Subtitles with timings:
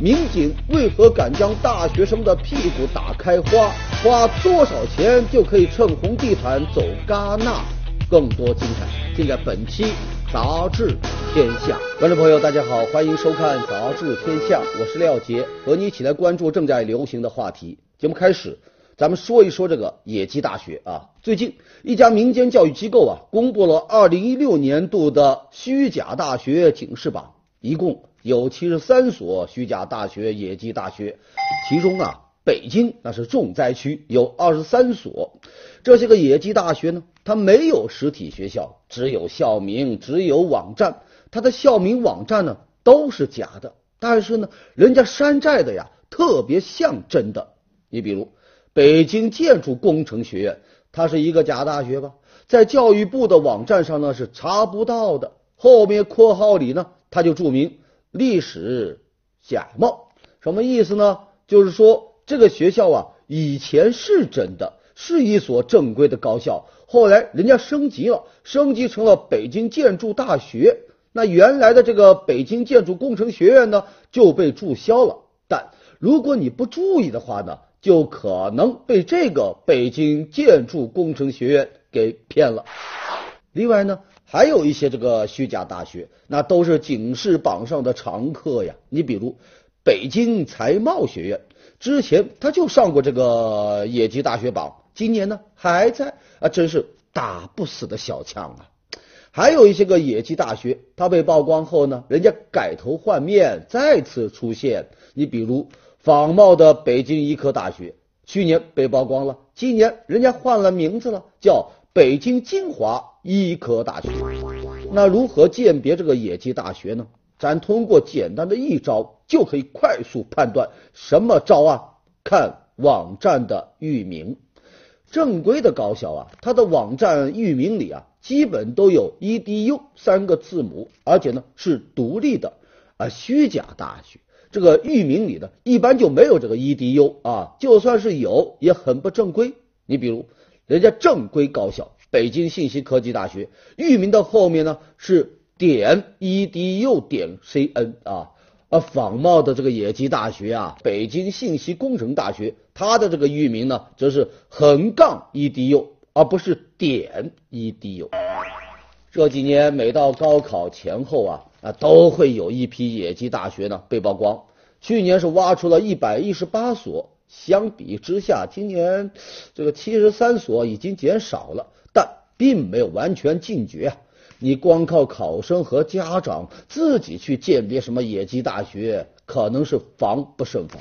[0.00, 3.72] 民警为何敢将大学生的屁股打开花？
[4.00, 7.64] 花多少钱就可以蹭红地毯走戛纳？
[8.08, 8.86] 更多精彩
[9.16, 9.82] 尽在本期
[10.32, 10.96] 《杂志
[11.34, 11.76] 天下》。
[11.98, 17.76] 观众朋友，大家好，欢迎收看《杂志天下》，我是廖杰，和你一起来关注正在流行的话题。
[17.98, 18.56] 节目开始，
[18.96, 21.06] 咱们说一说这个野鸡大学啊。
[21.24, 28.04] 最近，一家民间教育机构啊，公布了2016年度的虚假大学警示榜，一共。
[28.22, 31.18] 有七十三所虚假大学、野鸡大学，
[31.68, 35.38] 其中啊，北京那是重灾区，有二十三所。
[35.84, 41.02] 这些个野鸡大学呢，它没有实体学校，只有校名，只有网站。
[41.30, 47.50] 它的校名、网站呢都是假的，但是呢，人家山寨的呀，特别像真的。
[47.90, 48.32] 你比如
[48.72, 50.58] 北京建筑工程学院，
[50.90, 52.14] 它是一个假大学吧？
[52.46, 57.78] 在教育部的网站上呢是查不到的，后面括号里呢，它就注明。
[58.18, 58.98] 历史
[59.40, 60.08] 假冒
[60.40, 61.20] 什么意思呢？
[61.46, 70.80] 就是说这个学校啊，以前是真的，是一所正规的高校，后来人家升级了，升级成了北京建筑大学。
[71.12, 75.20] 那原来的这个北京建筑工程学院呢，就被注销了。
[75.46, 75.70] 但
[76.00, 82.64] 如果你不注意的话呢，就可能被这个北京建筑工程学院给骗了。
[83.52, 84.00] 另外呢。
[84.30, 88.74] 还有一些这个虚假大学，那都是警示榜上的常客呀。
[88.90, 89.36] 你比如
[89.82, 91.40] 北京财贸学院，
[91.80, 96.84] 之前他就上过这个野鸡大学榜，今年呢还在啊，真是
[97.14, 98.68] 打不死的小强啊。
[99.30, 104.88] 还有一些个野鸡大学，它被曝光后呢，人家改头换面，再次出现。
[105.14, 107.94] 你比如仿冒的北京医科大学，
[108.26, 111.70] 去年被曝光了，今年人家换了名字了，叫。
[111.94, 114.08] 北京金华医科大学，
[114.90, 117.06] 那如何鉴别这个野鸡大学呢？
[117.38, 120.70] 咱通过简单的一招就可以快速判断。
[120.94, 121.82] 什么招啊？
[122.24, 124.38] 看网站的域名。
[125.10, 132.54] 正规的高校啊，它的网站域名里啊，基本都有 edu 三个字母，而且呢是独立的。
[132.96, 134.20] 啊虚假大学
[134.50, 139.52] 这个域名里的一般就没有这个 edu 啊，就算是有，也很不正规。
[139.84, 140.24] 你比如。
[140.66, 148.30] 人家正规高校北京信息科技大学域名的后面呢是点 edu 点 cn 啊，
[148.68, 158.08] 啊仿冒的这个野鸡大学啊，北京信息工程大学，它的这个域名呢则是横杠 edu，而不是点 edu。
[159.10, 164.44] 这几年每到高考前后啊啊，都会有一批野鸡大学呢被曝光，
[164.80, 167.10] 去年是挖出了一百一十八所。
[167.26, 169.10] 相比之下，今年
[169.54, 171.66] 这个七十三所已经减少了，
[172.38, 173.96] 并没有完全禁绝啊！
[174.38, 180.80] 你光靠考生和家长自己去鉴别什么野鸡大学，可能是防不胜防。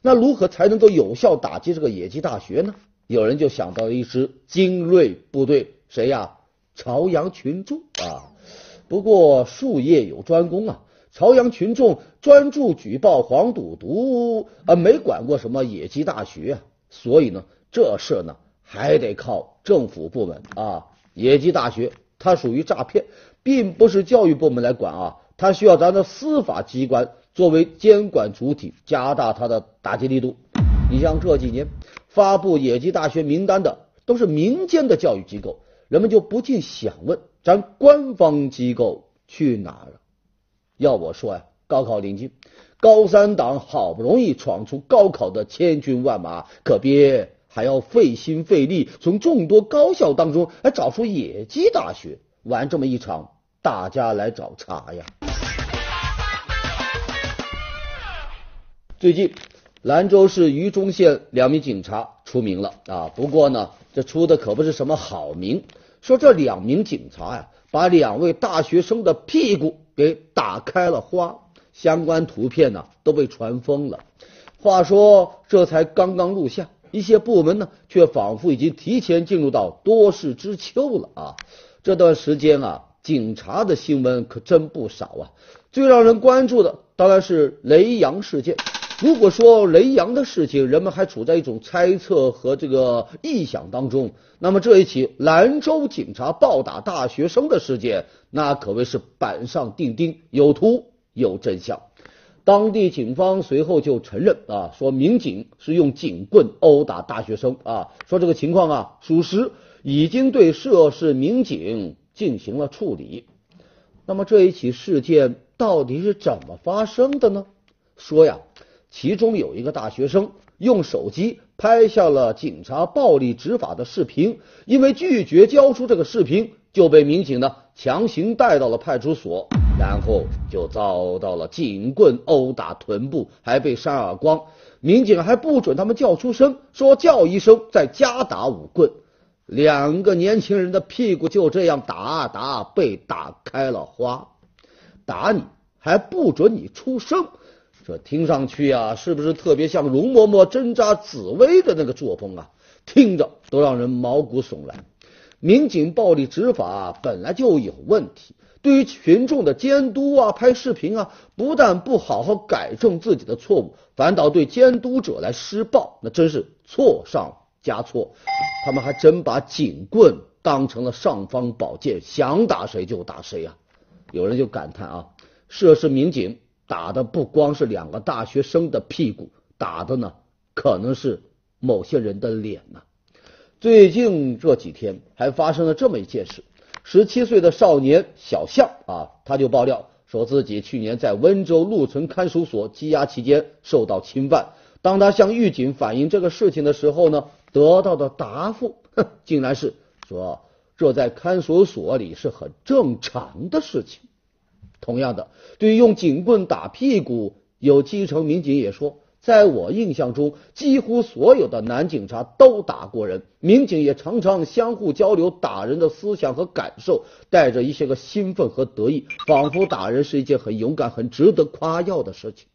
[0.00, 2.74] 那如何才能够有效打击这个野鸡大学呢？
[3.06, 6.38] 有人就想到了一支精锐部队，谁呀？
[6.74, 8.32] 朝阳群众啊！
[8.88, 10.80] 不过术业有专攻啊。
[11.12, 16.58] 朝阳群众专注举报黄赌毒，啊，没管过什么野鸡大学，
[16.90, 20.86] 所以呢，这事呢还得靠政府部门啊。
[21.14, 23.06] 野鸡大学它属于诈骗，
[23.42, 30.36] 并不是教育部门来管啊，它需要咱的司法机关作为监管主体，加大它的打击力度。
[30.90, 31.68] 你像这几年
[32.08, 40.00] 发布野鸡大学名单的都是民间的教育机构，人们就不禁想问：咱官方机构去哪了？
[40.76, 42.32] 要我说呀，高考临近，
[42.80, 53.30] 高三党好不容易闯出高考的千军万马，可别还要费心费力从众多高校当中来找出野鸡大学，玩这么一场
[53.62, 55.06] 大家来找茬呀！
[58.98, 59.32] 最近，
[59.82, 65.62] 兰州市榆中县两名警察出名了啊，不过呢，这出的可不是什么好名，
[66.00, 69.78] 说这两名警察呀，把两位大学生的屁股。
[69.96, 71.38] 给打开了花，
[71.72, 74.00] 相关图片呢都被传疯了。
[74.60, 81.36] 话说这才刚刚录像，一些部门呢却仿佛已经提前进入到多事之秋了啊！
[81.82, 85.22] 这段时间啊，警察的新闻可真不少啊。
[85.72, 88.56] 最让人关注的当然是雷洋事件。
[89.00, 101.80] 如果说雷洋的事情，人们还处在一种猜测和这个臆想当中，那么这一起兰州警察暴打大学生的事件，那可谓是板上钉钉，有图有真相。
[102.44, 109.50] 当地警方随后就承认啊，说民警是用警棍殴打大学生啊，说这个情况啊属实，
[109.82, 113.24] 已经对涉事民警进行了处理。
[114.06, 117.46] 那么这一起事件到底是怎么发生的呢？
[117.96, 118.38] 说呀。
[118.96, 129.48] 其中有一个大学生用手机拍下了警察暴力执法的视频，因为拒绝交出这个视频，就被民警呢强行带到了派出所，
[129.78, 134.42] 然后就遭到了警棍殴打臀部，还被扇耳光。
[134.80, 138.90] 民警还不准他们叫出声，说叫一声再加打五棍。
[139.46, 144.28] 两个年轻人的屁股就这样打打被打开了花，
[145.06, 145.42] 打你
[145.78, 147.28] 还不准你出声，
[147.86, 152.50] 这听上去啊，是不是特别像容嬷嬷针扎紫薇的那个作风啊？
[152.84, 154.84] 听着都让人毛骨悚然。
[155.44, 167.36] 民警暴力执法本来就有问题，对于群众的监督啊、拍视频啊，不但不好好改正自己的错误，反倒对监督者来施暴，那真是错上。
[167.60, 168.14] 加错，
[168.64, 173.54] 他们还真把警棍当成了尚方宝剑，想打谁就打谁啊！
[174.12, 175.08] 有人就感叹啊，
[175.50, 180.14] 涉事民警打的不光是两个大学生的屁股，打的呢
[180.54, 181.22] 可能是
[181.58, 182.80] 某些人的脸呢。
[183.64, 186.44] 最近这几天还发生了这么一件事：
[186.82, 194.50] 十七岁的少年小向啊，他就爆料说自己去年在温州鹿城看守所羁押期间受到侵犯。
[194.82, 197.24] 当他向狱警反映这个事情的时候呢？
[197.54, 199.72] 得到的答复，哼， 竟然是
[200.06, 200.42] 说
[200.76, 204.02] 这在看守所里是很正常的事情。
[204.82, 205.28] 同样的，
[205.58, 222.46] 对于用警棍打屁股，有基层民警也说，在我印象中，几乎所有的男警察都打过人，民警也常常相互交流打人的思想和感受，带着一些个兴奋和得意，仿佛打人是一件很勇敢、很值得夸耀的事情。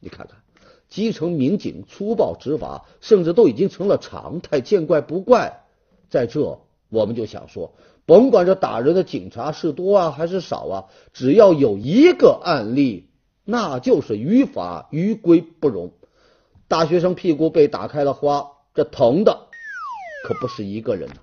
[0.00, 0.38] 你看看。
[0.86, 5.64] 基层民警粗暴执法，甚至都已经成了常态，见怪不怪。
[6.08, 7.72] 在这，我们就想说，
[8.06, 13.08] 甭管这打人的警察是多啊还是少啊，只要有一个案例，
[13.44, 15.92] 那就是于法于规不容。
[16.68, 19.46] 大学生屁股被打开了花，这疼的
[20.26, 21.16] 可不是一个人呐。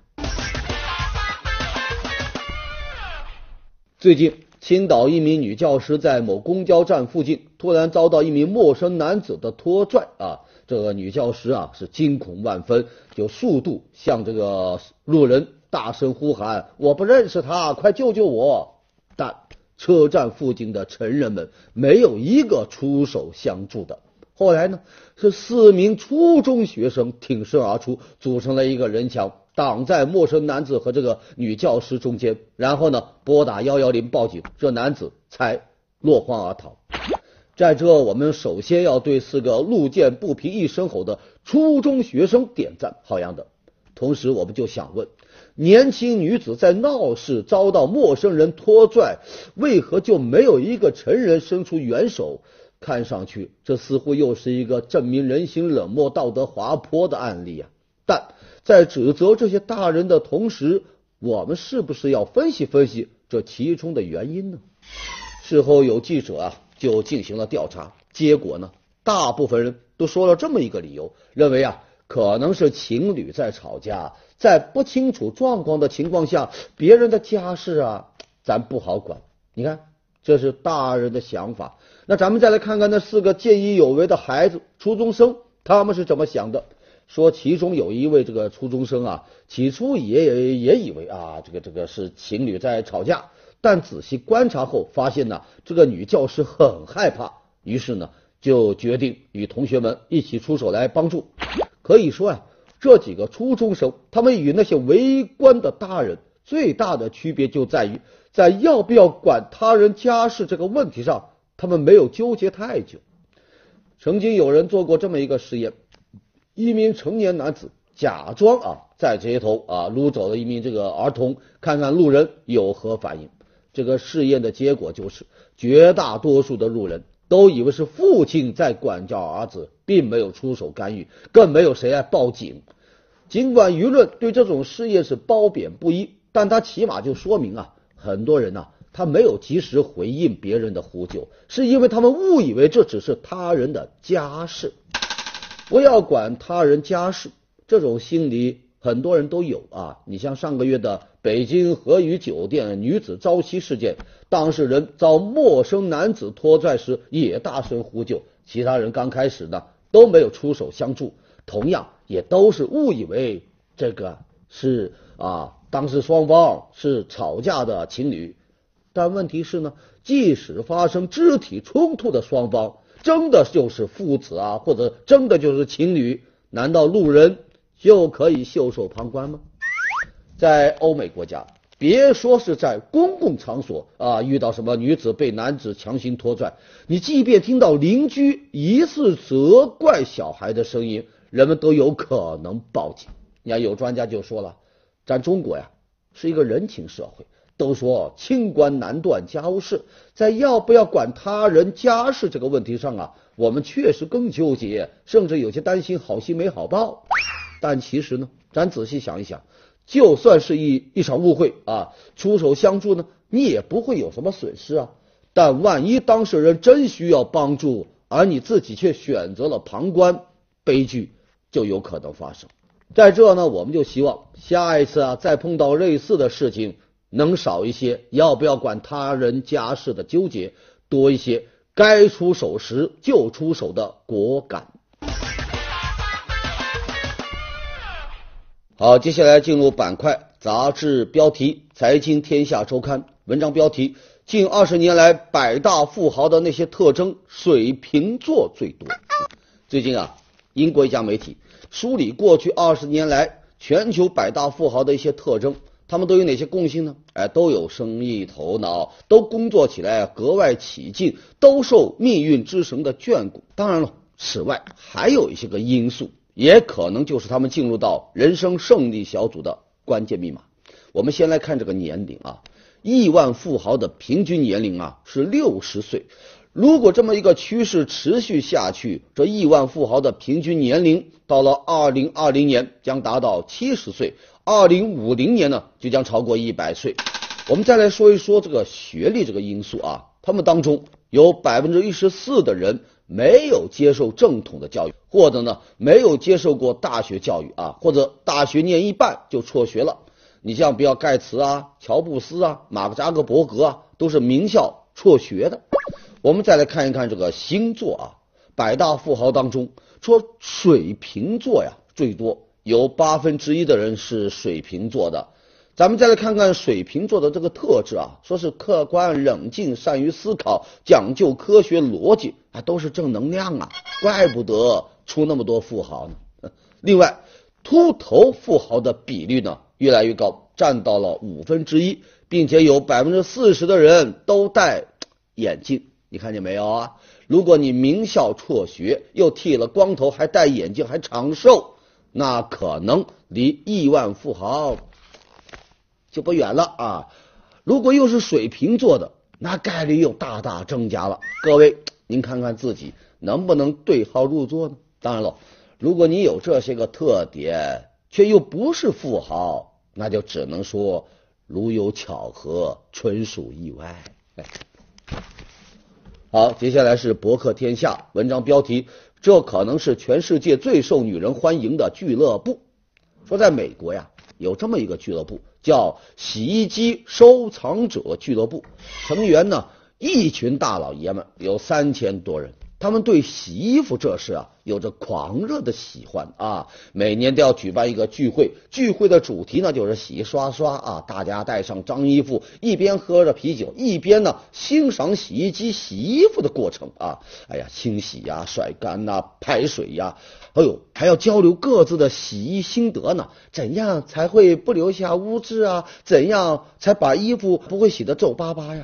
[3.98, 4.44] 最近。
[4.62, 10.38] 青岛一名女教师在某公交站附近突然遭到一名陌生男子的拖拽啊，
[10.68, 18.76] 这个女教师啊是惊恐万分，就速度向这个路人大声呼喊：“我不认识他，快救救我！”
[19.16, 19.34] 但
[19.82, 23.98] 车站附近的成人们没有一个出手相助的。
[24.32, 24.78] 后来呢，
[25.16, 29.32] 是四名初中学生挺身而出，组成了一个人墙。
[29.56, 35.62] 挡在陌生男子和这个女教师中间，然后呢拨打幺幺零报警，这男子才
[36.00, 36.76] 落荒而逃。
[37.56, 43.48] 在这，我们首先要对四个路见不平一声吼的初中学生点赞，好样的！
[43.96, 45.08] 同时，我们就想问：
[45.54, 49.18] 年轻女子在闹市遭到陌生人拖拽，
[49.54, 52.40] 为何就没有一个成人伸出援手？
[52.80, 57.70] 看上去，这似乎又是一个证明人心冷漠、道德滑坡的案例啊。
[58.06, 58.34] 但
[58.64, 60.82] 在指责这些大人的同时，
[61.20, 64.58] 我们是不是要分析分析这其中的原因呢？
[65.44, 68.72] 事后有记者啊就进行了调查，结果呢，
[69.04, 78.08] 大部分人都说了这么一个理由，认为啊可能是情侣在吵架，在不清楚状况的情况下，别人的家事啊
[78.42, 79.20] 咱不好管。
[79.54, 79.78] 你看，
[80.24, 81.76] 这是大人的想法。
[82.06, 86.64] 那咱们再来看看那四个见义勇为的孩子，初中生，他们是怎么想的？
[87.06, 93.26] 说其中有一位这个初中生啊，起初也也也以为啊，这个这个是情侣在吵架，
[93.60, 101.28] 但仔细观察后发现呢，这个女教师很害怕，于是呢就决定与同学们一起出手来帮助。
[101.82, 102.46] 可以说啊，
[102.82, 108.00] 这几个初中生他们与那些围观的大人最大的区别就在于，
[108.32, 112.98] 在要不要管他人家事这个问题上，他们没有纠结太久。
[114.00, 115.74] 曾经有人做过这么一个实验。
[116.54, 123.28] 一名成年男子假装啊在街头啊撸走了一名这个儿童，看看路人有何反应。
[123.72, 125.24] 这个试验的结果就是，
[125.56, 132.62] 绝大多数的路人都以为是父亲在管教儿子，并没有出手干预，更没有谁来报警。
[133.28, 144.72] 尽管舆论对这种事业是褒贬不一，但他起码就说明啊，很多人呐他没有及时回应别人的呼救，是因为他们误以为这只是他人的家事。
[145.68, 147.28] 不要管他人家事，
[147.68, 149.98] 这种心理很多人都有啊。
[150.06, 153.96] 你像上个月的北京和颐酒店女子遭袭事件，
[154.30, 161.14] 当事人遭陌生男子拖拽时也大声呼救，其他人刚开始呢都没有出手相助，
[161.46, 163.46] 同样也都是误以为
[163.76, 164.18] 这个
[164.48, 168.34] 是啊当时双方是吵架的情侣，
[168.92, 172.78] 但问题是呢，即使发生肢体冲突的双方。
[173.02, 177.38] 真的就是父子啊，或者真的就是情侣，难道路人
[177.76, 179.40] 就可以袖手旁观吗？
[180.36, 181.48] 在欧美国家，
[181.82, 186.54] 别说是在公共场所啊，遇到什么女子被男子强行拖拽，
[186.86, 193.08] 你即便听到邻居疑似责怪小孩的声音，人们都有可能报警。
[193.42, 194.54] 你看，有专家就说了，
[195.04, 195.68] 咱中国呀
[196.14, 197.26] 是一个人情社会。
[197.56, 199.82] 都说清官难断家务事，
[200.14, 207.04] 在要不要管他人家事这个问题上啊，我们确实更纠结，甚至有些担心好心没好报。
[207.60, 209.42] 但其实呢，咱仔细想一想，
[209.92, 214.88] 就算是一一场误会啊，出手相助呢，你也不会有什么损失啊。
[215.34, 220.22] 但万一当事人真需要帮助，而你自己却选择了旁观，
[220.64, 221.12] 悲剧
[221.50, 222.48] 就有可能发生。
[222.94, 226.76] 在这呢，我们就希望下一次啊，再碰到类似的事情。
[227.14, 230.54] 能少一些要不要管他人家事的纠结，
[230.88, 231.44] 多一些
[231.74, 234.71] 该出手时就出手的果敢。
[238.76, 248.88] 好，接下来进入板块杂志标题：财经天下周刊文章标题：近二十年来百大富豪的那些特征，水瓶座最多。
[249.68, 250.16] 最近啊，
[250.54, 251.36] 英国一家媒体
[251.70, 255.54] 梳理过去二十年来全球百大富豪的一些特征。
[255.86, 256.96] 他们都有哪些共性呢？
[257.12, 263.44] 哎，都有生意头脑，都工作起来格外起劲，都受命运之神的眷顾。
[263.54, 270.42] 当然了，此外还有一些个因素，也可能就是他们进入到人生胜利小组的关键密码。
[270.92, 272.42] 我们先来看这个年龄啊，
[272.82, 276.06] 亿万富豪的平均年龄啊是六十岁。
[276.52, 284.14] 如果这么一个趋势持续下去，这亿万富豪的平均年龄到了二零二零年将达到七十岁。
[284.44, 286.96] 二零五零年呢，就将超过一百岁。
[287.48, 299.98] 我们再来说一说这个学历这个因素啊，他们当中有百分之一十四的人没有接受正统的教育，或者呢没有接受过大学教育啊，或者大学念一半就辍学了。
[300.40, 305.60] 你像比尔盖茨啊、乔布斯啊、马克扎克伯格啊，都是名校辍学的。
[306.22, 308.04] 我们再来看一看这个星座啊，
[308.54, 309.68] 百大富豪当中
[310.00, 312.48] 说水瓶座呀最多。
[312.62, 315.28] 有八分之一的人是水瓶座的，
[315.74, 323.70] 咱们再来看看水瓶座的这个特质啊，说是客观冷静、善于思考、讲究科学逻辑，啊，都是正能量啊，
[324.02, 326.50] 怪不得出那么多富豪呢。
[326.82, 327.20] 另外，
[327.64, 334.84] 秃头富豪的比率呢越来越高，占到了五分之一，并且有百分之四十的人都戴
[335.34, 336.92] 眼镜，你看见没有啊？
[337.26, 341.76] 如果你名校辍学，又剃了光头，还戴眼镜，还长寿。
[342.14, 344.76] 那可能离亿万富豪
[346.12, 347.08] 就不远了啊！
[347.64, 351.18] 如果又是水瓶座的，那概率又大大增加了。
[351.42, 354.76] 各位，您看看自己能不能对号入座呢？
[355.00, 355.38] 当然了，
[355.78, 361.08] 如果你有这些个特点，却又不是富豪，那就只能说
[361.46, 364.04] 如有巧合，纯属意外。
[366.30, 368.86] 好，接下来是博客天下文章标题。
[369.22, 372.60] 这可能是全世界最受女人欢迎的俱乐部。
[373.24, 378.64] 说在美国呀，有这么一个俱乐部，叫洗衣机收藏者俱乐部，
[379.06, 382.52] 成员呢一群大老爷们，有三千多人。
[382.82, 386.66] 他们对洗衣服这事啊，有着狂热的喜欢啊！
[386.92, 391.04] 每年都要举办一个聚会，聚会的主题呢就是洗刷刷啊！
[391.06, 397.20] 大家带上脏衣服，一边喝着啤酒，一边呢欣赏洗衣机洗衣服的过程啊！
[397.46, 400.16] 哎呀，清洗呀、甩干呐、排水呀，
[400.54, 403.28] 哎呦，还要交流各自的洗衣心得呢。
[403.52, 405.84] 怎样才会不留下污渍啊？
[406.02, 408.82] 怎样才把衣服不会洗得皱巴巴呀？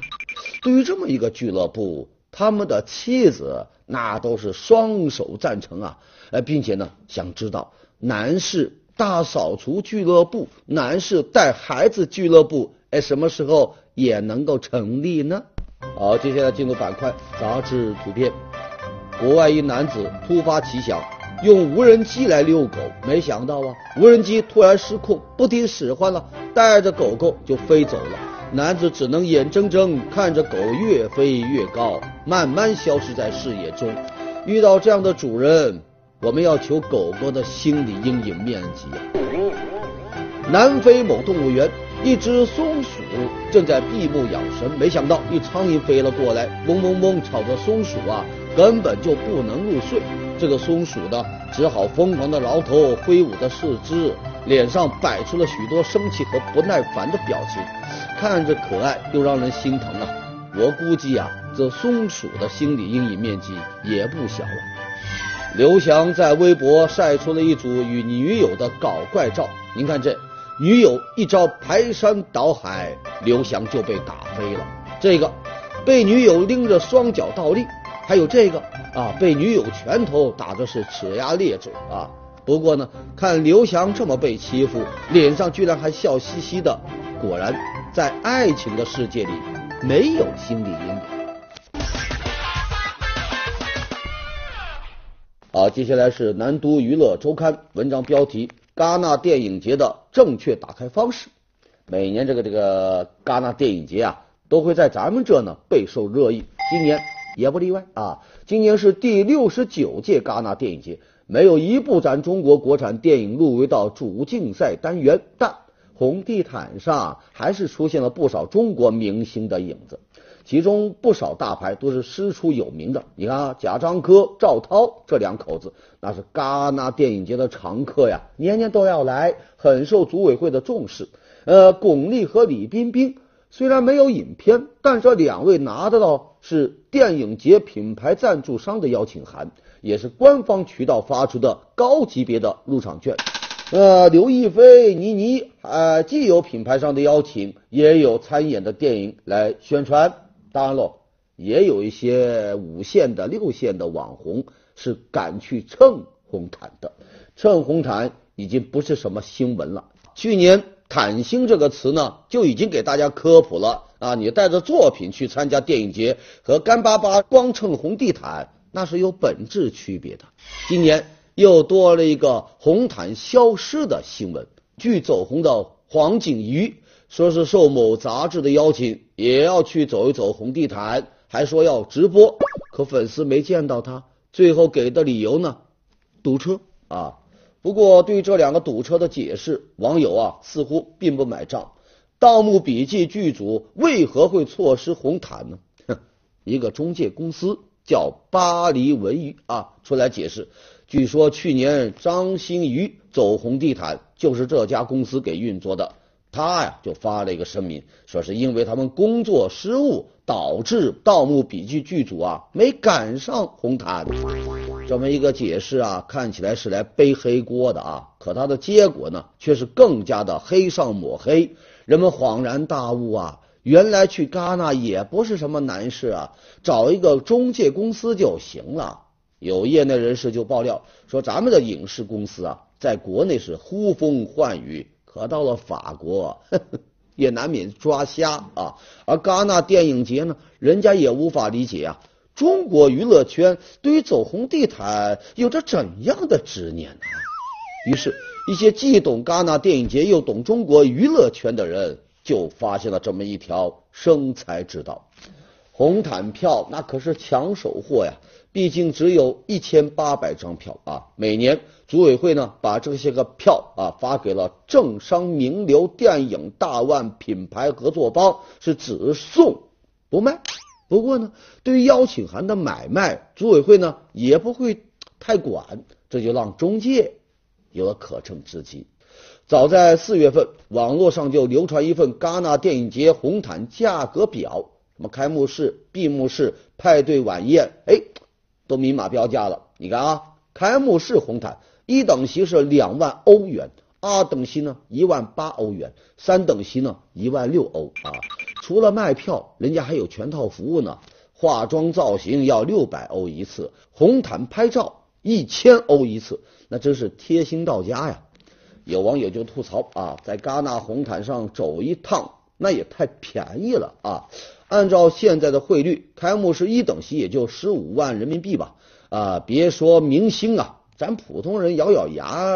[0.63, 2.07] 对于这么一个俱乐部。
[2.31, 5.99] 他们的妻子那都是双手赞成啊，
[6.31, 15.43] 呃，并且呢，想知道男士大扫除俱乐部、男士带孩子俱乐部，哎，什么时候也能够成立呢？
[15.97, 18.31] 好，接下来进入板块杂志图片。
[19.19, 21.03] 国外一男子突发奇想，
[21.43, 22.77] 用无人机来遛狗，
[23.07, 28.28] 没想到啊，无人机突然失控，不听使唤了，带着狗狗就飞走了。
[28.51, 33.95] 男子只能眼睁睁看着狗越飞越高，慢慢消失在视野中。
[34.47, 35.83] 遇到这样的主人，
[36.23, 38.87] 我们要求狗狗的心理阴影面积。
[40.51, 41.71] 南非某动物园，
[42.03, 42.89] 一只松鼠
[43.53, 48.25] 正在闭目养神，没想到一苍蝇飞了过来，嗡嗡嗡吵着松鼠啊，
[48.57, 50.01] 根本就不能入睡。
[50.39, 54.15] 这个松鼠呢，只好疯狂的挠头，挥舞着四肢。
[54.47, 57.63] 脸上摆出了许多生气和不耐烦的表情，
[58.19, 60.09] 看着可爱又让人心疼啊！
[60.57, 63.53] 我估计啊，这松鼠的心理阴影面积
[63.85, 64.49] 也不小啊。
[65.55, 70.17] 刘翔在微博晒出了一组与女友的搞怪照，您看这
[70.59, 74.67] 女友一招排山倒海，刘翔就被打飞了。
[74.99, 75.31] 这个
[75.85, 77.67] 被女友拎着双脚倒立，
[78.07, 78.63] 还有这个
[78.95, 82.11] 啊，被女友拳头打的是齿牙裂嘴啊。
[82.45, 86.81] 不过呢，看刘翔这么被欺负，脸上居然还笑嘻嘻的，
[87.21, 87.55] 果然
[87.93, 89.31] 在爱情的世界里
[89.83, 91.01] 没有心理阴影。
[95.53, 101.29] 好，接下来是南都娱乐周刊文章标题：戛纳电影节的正确打开方式。
[101.87, 106.99] 每年这个这个戛纳电影节啊，都会在咱们这呢备受热议，今年
[107.39, 108.19] 也不例外啊。
[108.47, 110.99] 今年是第六十九届戛纳电影节。
[111.31, 115.57] 没有一部咱中国国产电影入围到主竞赛单元，但
[115.95, 120.01] 红地毯上还是出现了不少中国明星的影子，
[120.47, 123.05] 其中不少大牌都是师出有名的。
[123.15, 131.11] 你看啊，贾樟柯、赵涛这两口子，那是戛纳电影节的常客呀，年年都要来，很受组委会的重视。
[131.45, 133.17] 呃，巩俐和李冰冰
[133.51, 139.51] 虽然没有影片，但这两位拿得到是电影节品牌赞助商的邀请函。
[139.81, 143.17] 也是官方渠道发出的高级别的入场券。
[143.71, 150.31] 呃，刘亦菲、倪妮啊，既有品牌商的邀请，也有参演的电影来宣传。
[150.51, 150.97] 当然喽，
[151.37, 156.91] 也有一些五线的、六线的网红是敢去蹭红毯的。
[157.37, 159.85] 蹭红毯已经不是什么新闻了。
[160.17, 164.15] 去年“毯星”这个词呢，就已经给大家科普了啊。
[164.15, 168.49] 你带着作品去参加电影节，和干巴巴光蹭红地毯。
[168.71, 170.25] 那是有本质区别的。
[170.69, 174.47] 今年又多了一个红毯消失的新闻。
[174.77, 176.77] 据走红的黄景瑜
[177.09, 182.39] 说，是受某杂志的邀请，也要去走一走红地毯，还说要直播。
[182.71, 185.57] 可粉丝没见到他，最后给的理由呢？
[186.23, 187.15] 堵车啊！
[187.63, 191.63] 不过对这两个堵车的解释，网友啊似乎并不买账。
[192.19, 195.59] 《盗墓笔记》剧组为何会错失红毯呢？
[195.87, 195.99] 哼，
[196.45, 197.59] 一个中介公司。
[197.85, 200.49] 叫巴黎文娱啊，出来解释。
[200.87, 205.95] 据说去年张馨予走红地毯就是这家公司给运作的。
[206.31, 214.07] 他呀就发了一个声明，说是因为他们工作失误导致《盗墓笔记》剧组啊没赶上红毯。
[214.87, 221.57] 这么一个解释啊，看起来是来背黑锅的啊，可他的结果呢却是更加的黑上抹黑。
[221.89, 223.41] 人们恍然大悟啊。
[223.63, 229.05] 原来去戛纳也不是什么难事啊，找一个中介公司就行了。
[229.39, 236.79] 有业内人士就爆料说，咱们的影视公司啊，在国内是呼风唤雨，可到了法国呵呵
[237.17, 238.75] 也难免抓瞎啊。
[239.07, 242.01] 而戛纳电影节呢，人家也无法理解啊，
[242.35, 247.01] 中国娱乐圈对于走红地毯有着怎样的执念呢？
[247.91, 248.15] 于是，
[248.49, 251.99] 一些既懂戛纳电影节又懂中国娱乐圈的人。
[252.25, 255.09] 就发现了这么一条生财之道，
[255.73, 258.13] 红毯票那可是抢手货呀！
[258.53, 261.07] 毕竟只有一千八百张票啊。
[261.17, 269.63] 每年组委会呢把这些个票啊发给了政商名流、电影大腕、品牌合作方，是只送
[270.11, 270.43] 不卖。
[270.89, 271.33] 不过呢，
[271.63, 274.83] 对于邀请函的买卖，组委会呢也不会
[275.19, 277.15] 太管，这就让中介
[277.79, 278.87] 有了可乘之机。
[279.47, 288.03] 早在四月份，网络上就流传一份戛纳电影节红毯价格表，什么开幕式、闭幕式、派对晚宴，哎，
[288.67, 289.63] 都明码标价了。
[289.79, 298.13] 你看啊，开幕式红毯一等席是两万欧元，二等席呢一万八欧元，三等席呢一万六欧啊。
[298.63, 300.99] 除了卖票，人家还有全套服务呢，
[301.33, 308.23] 化妆造型要六百欧一次，红毯拍照一千欧一次，那真是贴心到家呀。
[308.85, 314.31] 有网友就吐槽啊，在戛纳红毯上走一趟，那也太便宜了啊！
[314.69, 318.77] 按照现在的汇率，开幕式一等席也就十五万人民币吧
[319.11, 319.41] 啊！
[319.41, 322.47] 别说明星啊，咱普通人咬咬牙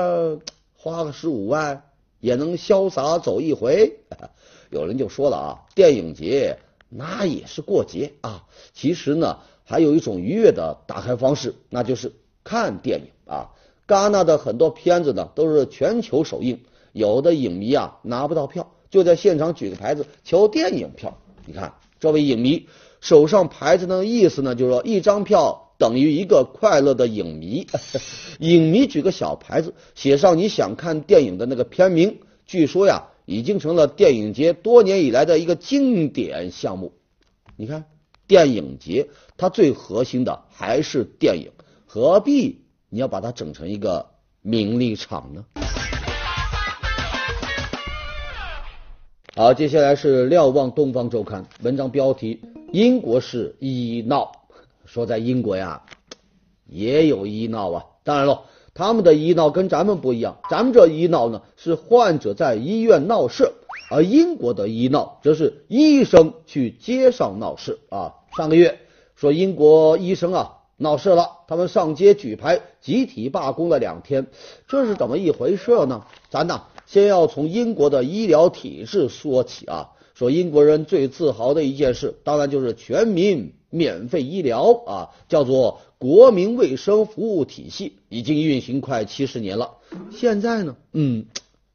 [0.75, 1.85] 花个十五万
[2.19, 3.99] 也能潇洒走一回。
[4.71, 8.47] 有人就说了啊，电影节那也是过节啊。
[8.73, 13.51] 其实呢，还有一种愉悦的打开方式，那就是看电影啊。
[13.87, 16.61] 戛纳的很多片子呢都是全球首映，
[16.93, 21.19] 有的影迷啊拿不到票，就在现场举个牌子求电影票。
[21.47, 22.69] 你看这位影迷
[23.01, 27.67] 手上牌子的意思呢，就是说一张票等于一个快乐的影迷。
[28.39, 36.93] 影迷举个小牌子，写上你想看电影的那个片名，据说呀已经成了电影节多年以来的一个经典项目。
[37.57, 37.85] 你看
[38.27, 41.51] 电影节，它最核心的还是电影，
[41.87, 42.62] 何必
[42.95, 44.05] 你要把它整成一个
[44.43, 45.47] 名利场呢？
[49.35, 54.31] 好，接下来是瞭望东方周刊文章标题：英国式医闹。
[54.85, 55.81] 说在英国呀，
[56.67, 57.83] 也有医闹啊。
[58.05, 58.43] 当然了，
[58.75, 63.51] 他们的医闹跟咱们不一样，咱们这医闹呢是患者在医院闹事，
[63.91, 68.17] 而英国的医闹则是医生去街上闹事啊。
[68.37, 68.81] 上个月
[69.17, 74.27] 说英国医生啊闹事了，他们上街举牌，集体罢工了两天，
[74.69, 76.05] 这是怎么一回事呢？
[76.29, 76.65] 咱呢？
[76.85, 89.79] 先要从英国的医疗体制说起啊，说英国人最自豪的一件事，当然就是全民免费医疗啊，叫做国民卫生服务体系，已经运行快七十年了。
[90.11, 91.27] 现在呢，嗯，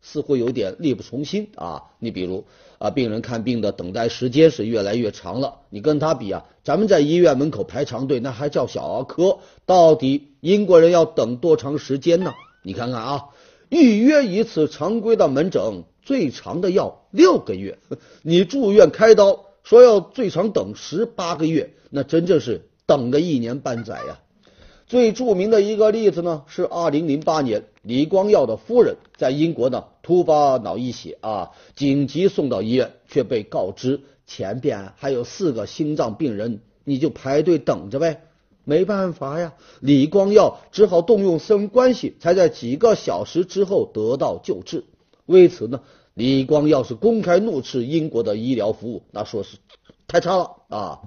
[0.01, 1.85] 似乎有点力不从心啊。
[1.99, 2.43] 你比如
[2.77, 12.33] 啊，病人看病的等待时间是越来越长了，你跟他比啊，咱们在医院门口排长队那还叫小儿科，到底英国人要等多长时间呢？
[12.63, 13.25] 你看看啊。
[13.69, 17.77] 预约一次常规的门诊，最长的要六个月。
[18.23, 24.19] 你住院开刀，说要最长等十八个月，那真正是等个一年半载呀。
[24.85, 38.23] 最著名的一个例子呢，是二零零八年李光耀的夫人在英国呢突发脑溢血啊，紧急送到医院，却被告知前边还有四个心脏病人，你就排队等着呗。
[38.65, 44.83] 没办法呀，李光耀只好动用私人关系，才在几个小时之后得到救治。
[45.25, 45.79] 为此呢，
[46.13, 49.55] 李光耀是公开怒斥英国的医疗服务，那说是
[50.07, 50.99] 太差了啊！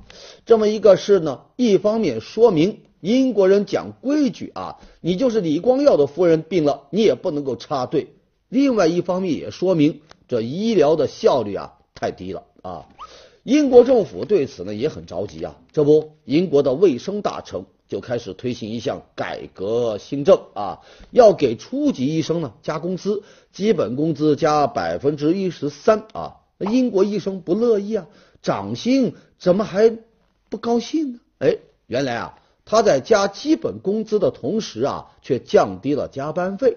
[0.47, 8.09] 这么一个事呢，一方面说明英国人讲规矩啊，你就是李光耀的夫人病了，你也不能够插队；
[8.49, 12.87] 另外一方面也说明这医疗的效率啊太低了啊。
[13.43, 26.37] 英国政府对此呢也很着急啊，这不，英国的卫生大臣就开始推行一项改革新政啊，要给初级医生呢加工资，基本工资加百分之一十三啊。
[26.59, 28.07] 那英国医生不乐意啊，
[28.43, 29.97] 涨薪怎么还
[30.51, 31.21] 不高兴呢？
[31.39, 32.39] 哎，原来啊，
[32.71, 36.77] 他在加基本工资的同时啊，却降低了加班费，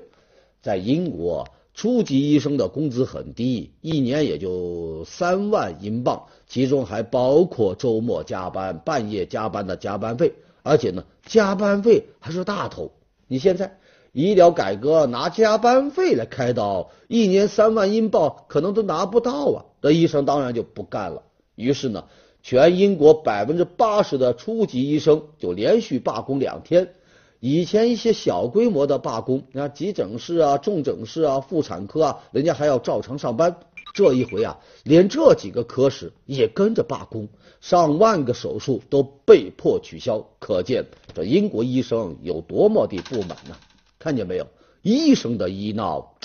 [0.63, 1.47] 在英国。
[1.75, 12.91] 初级医生的工资很低，一年也就三万英镑，其中还包括周末加班、半夜加班的加班费，而且呢，加班费还是大头。
[13.27, 13.77] 你现在
[14.12, 19.65] 医疗改革拿加班费来开刀，一年三万英镑可能都拿不到啊！
[19.79, 21.21] 那医生当然就不干了。
[21.56, 22.06] 于是呢，
[22.43, 26.93] 全英国百分之八十的初级医生就连续罢工两天。
[27.39, 33.58] 以前一些小规模的罢工，那急诊室啊、重诊室啊、妇产科啊，人家还要照常上班。
[33.93, 37.29] 这一回啊，连这几个科室也跟着罢工，
[37.62, 40.25] 上万个手术都被迫取消。
[40.39, 43.56] 可见这英国医生有多么的不满呐？
[43.99, 44.47] 看见没有？
[44.82, 46.15] 医生的医闹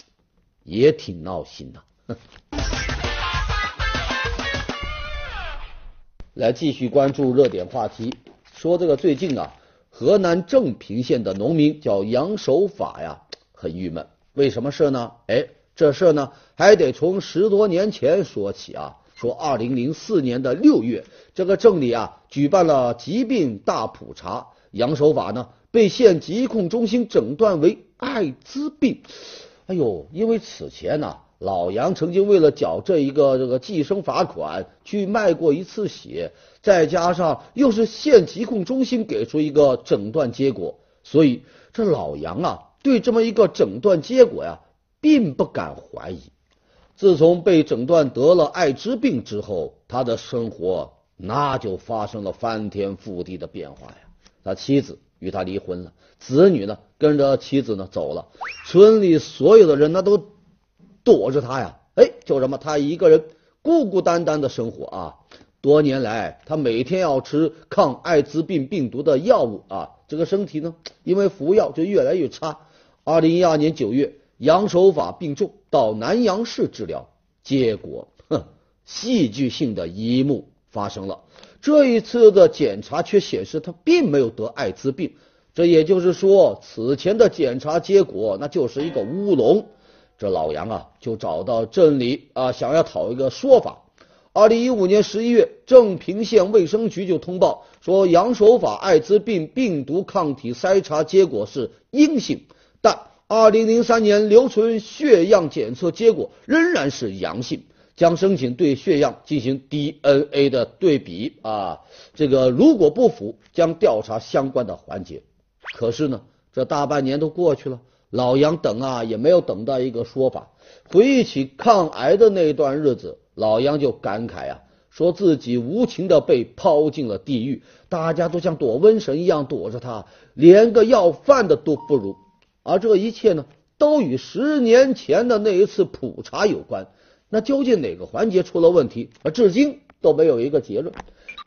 [0.64, 1.80] 也挺闹心的。
[6.38, 8.14] 来继续关注热点话题，
[8.54, 9.52] 说这个最近啊。
[9.90, 13.22] 河南正平县的农民叫杨守法呀，
[13.52, 14.06] 很郁闷。
[14.34, 15.10] 为什么事呢？
[15.26, 18.98] 哎，这事呢还得从十多年前说起啊。
[19.16, 29.02] 说二零零四年的六月，这个镇里啊举办了疾病大普查，杨守法呢被县疾控中心诊断为艾滋病。
[29.66, 31.16] 哎呦，因为此前呢。
[31.38, 44.58] 老杨曾经为了缴这一个这个计生罚款去卖过一次血，再加上又是县疾控中心给出一个诊断结果，所以这老杨啊对这么一个诊断结果呀
[45.00, 46.22] 并不敢怀疑。
[46.96, 53.98] 自从被诊断得了艾滋病之后，他的生活那就发生了翻天覆地的变化呀。
[54.42, 58.26] 他妻子与他离婚了，子女呢跟着妻子呢走了，
[58.66, 60.20] 村里所有的人那都。
[61.08, 63.24] 躲着他呀，哎，就这么他一个人
[63.62, 65.14] 孤孤单单的生活啊。
[65.62, 72.58] 多年来，他每天要吃抗艾滋病病毒的药物啊，这个身体呢，因为服药就越来越差。
[73.04, 77.08] 二零一二年九月，杨守法病重，到南阳市治疗，
[77.42, 78.44] 结果，哼，
[78.84, 81.20] 戏剧性的一幕发生了。
[81.62, 85.14] 这一次的检查却显示他并没有得艾滋病，
[85.54, 89.68] 这也就是说，此前的检查结果那就是一个乌龙。
[90.18, 93.84] 这老杨啊，就找到镇里啊，想要讨一个说法。
[94.32, 102.42] 二零一五年十一月，正平县卫生局就通报说，杨守法艾滋病病毒抗体筛查结果是阴性，
[102.80, 107.62] 但二零零三年留存血样检测结果仍然是阳性。
[107.96, 111.80] 将申请对血样进行 DNA 的对比啊，
[112.14, 115.22] 这个如果不符，将调查相关的环节。
[115.74, 120.50] 可是呢，这大半年都过去了，老杨等啊也没有等到一个说法。
[120.90, 132.16] 回忆起抗癌的那段日子，老杨就感慨啊，说自己无情的被抛进了地狱，大家都像躲瘟神一样躲着他，连个要饭的都不如。
[132.62, 133.46] 而这一切呢，
[133.78, 136.88] 都与十年前的那一次普查有关。
[137.30, 139.10] 那究竟哪个环节出了问题？
[139.22, 140.94] 而至今都没有一个结论。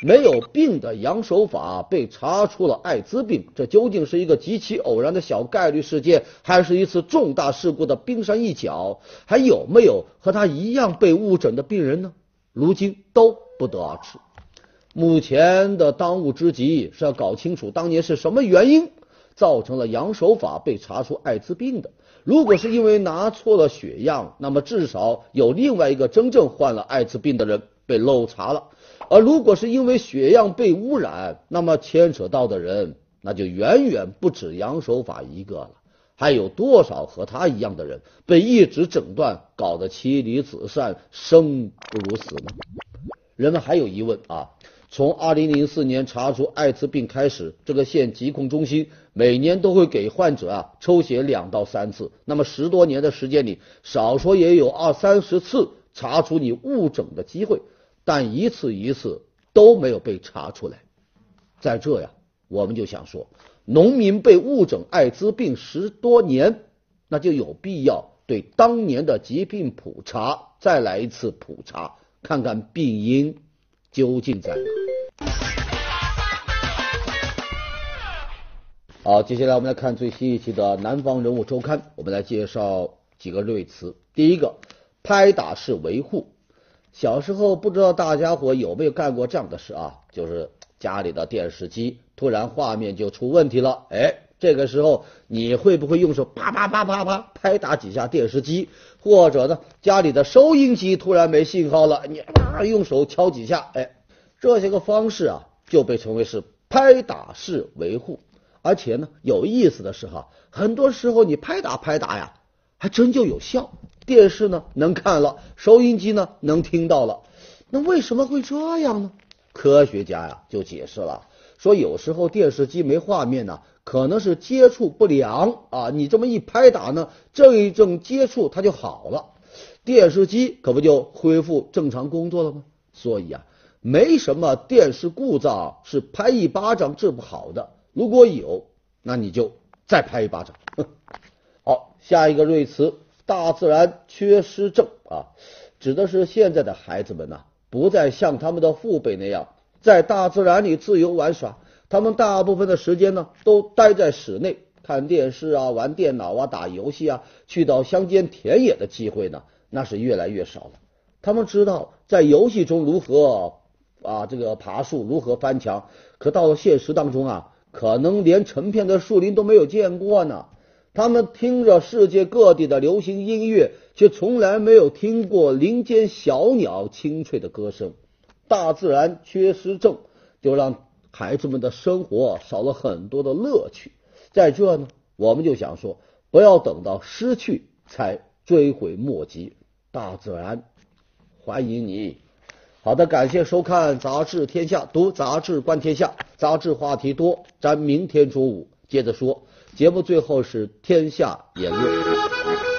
[0.03, 8.99] 没有病的杨守法被查出了艾滋病，这究竟是一个极其偶然的小概率事件，还是一次重大事故的冰山一角？
[9.25, 12.13] 还有没有和他一样被误诊的病人呢？
[12.51, 14.17] 如今都不得而知。
[14.93, 18.89] 目前的当务之急是要搞清楚当年是什么原因
[19.35, 21.91] 造成了杨守法被查出艾滋病的。
[22.23, 28.63] 如果是因为拿错了血样，那么至少有另外一个真正患了艾滋病的人被漏查了；
[29.11, 35.71] 而如果是因为血样被污染，那么牵扯到的人那就远远不止杨守法一个了。
[36.15, 42.51] 还有多少和他一样的人被一直诊断搞得妻离子散、生不如死呢？
[43.35, 44.51] 人们还有疑问啊。
[44.89, 52.11] 从二零零四年查出艾滋病开始，这个县疾控中心每年都会给患者啊抽血两到三次。
[52.23, 57.61] 那么十多年的时间里，少说也有二三十次查出你误诊的机会，
[58.03, 59.21] 但一次一次
[59.53, 60.79] 都没有被查出来。
[61.59, 62.11] 在这呀，
[62.47, 63.27] 我们就想说，
[63.65, 66.63] 农民被误诊艾滋病十多年，
[67.07, 73.37] 那就有必要对当年的疾病普查再来一次普查，看看病因
[73.91, 74.61] 究竟在哪。
[79.03, 83.95] 好，接下来我们来看最新一期的《南方人物周刊》，我们来介绍几个瑞词。
[84.13, 84.55] 第一个，
[85.03, 86.30] 拍打式维护。
[86.91, 89.99] 小时候不知道大家伙有没有干过这样的事啊？
[90.11, 90.49] 就是
[90.79, 98.69] 家里的电视机突然画面就出问题了，哎，这个时候你会不会用手啪啪啪啪啪拍打几下电视机？
[98.99, 103.71] 或者呢，家里的收音机突然没信号了，你啪用手敲几下？
[103.73, 103.91] 哎，
[104.39, 108.19] 这些个方式啊，就被称为是拍打式维护。
[108.63, 112.33] 而且呢，有意思的是哈，很多时候你拍打拍打呀，
[112.81, 113.73] 还真就有效。
[114.07, 117.19] 电视呢能看了，收音机呢能听到了。
[117.69, 119.11] 那为什么会这样呢？
[119.53, 121.27] 科学家呀就解释了，
[121.59, 125.91] 说有时候电视机没画面呢，可能是接触不良啊。
[125.91, 129.25] 你这么一拍打呢，正一正接触它就好了，
[129.85, 132.63] 电视机可不就恢复正常工作了吗？
[132.93, 133.45] 所以啊，
[133.79, 137.73] 没什么电视故障是拍一巴掌治不好的。
[137.93, 138.65] 如果有，
[139.03, 139.51] 那你就
[139.85, 140.55] 再拍一巴掌。
[141.71, 145.31] 好，下一个瑞词，大自然缺失症啊，
[145.79, 149.47] 指的是现在的孩子们呐，不再像他们的父辈那样
[149.79, 160.71] 在大自然里自由玩耍，他们大部分的时间呢都待在室内看电视啊、玩电脑啊、打游戏啊，去到乡间田野的机会呢，那是越来越少了。
[161.21, 163.53] 他们知道在游戏中如何
[164.03, 167.47] 啊这个爬树，如何翻墙，可到了现实当中啊。
[167.71, 170.47] 可能连成片的树林都没有见过呢。
[170.93, 177.93] 他们听着世界各地的流行音乐，却从来没有听过林间小鸟清脆的歌声。
[178.49, 179.99] 大自然缺失症，
[180.41, 183.93] 就让孩子们的生活少了很多的乐趣。
[184.33, 185.97] 在这呢，我们就想说，
[186.29, 189.53] 不要等到失去才追悔莫及。
[189.91, 190.63] 大自然
[191.43, 192.17] 欢迎你。
[192.83, 199.43] 好的，感谢收看《杂志天下》，读杂志观天下，杂志话题多，咱明天中午接着说。
[199.75, 202.70] 节目最后是天下言论。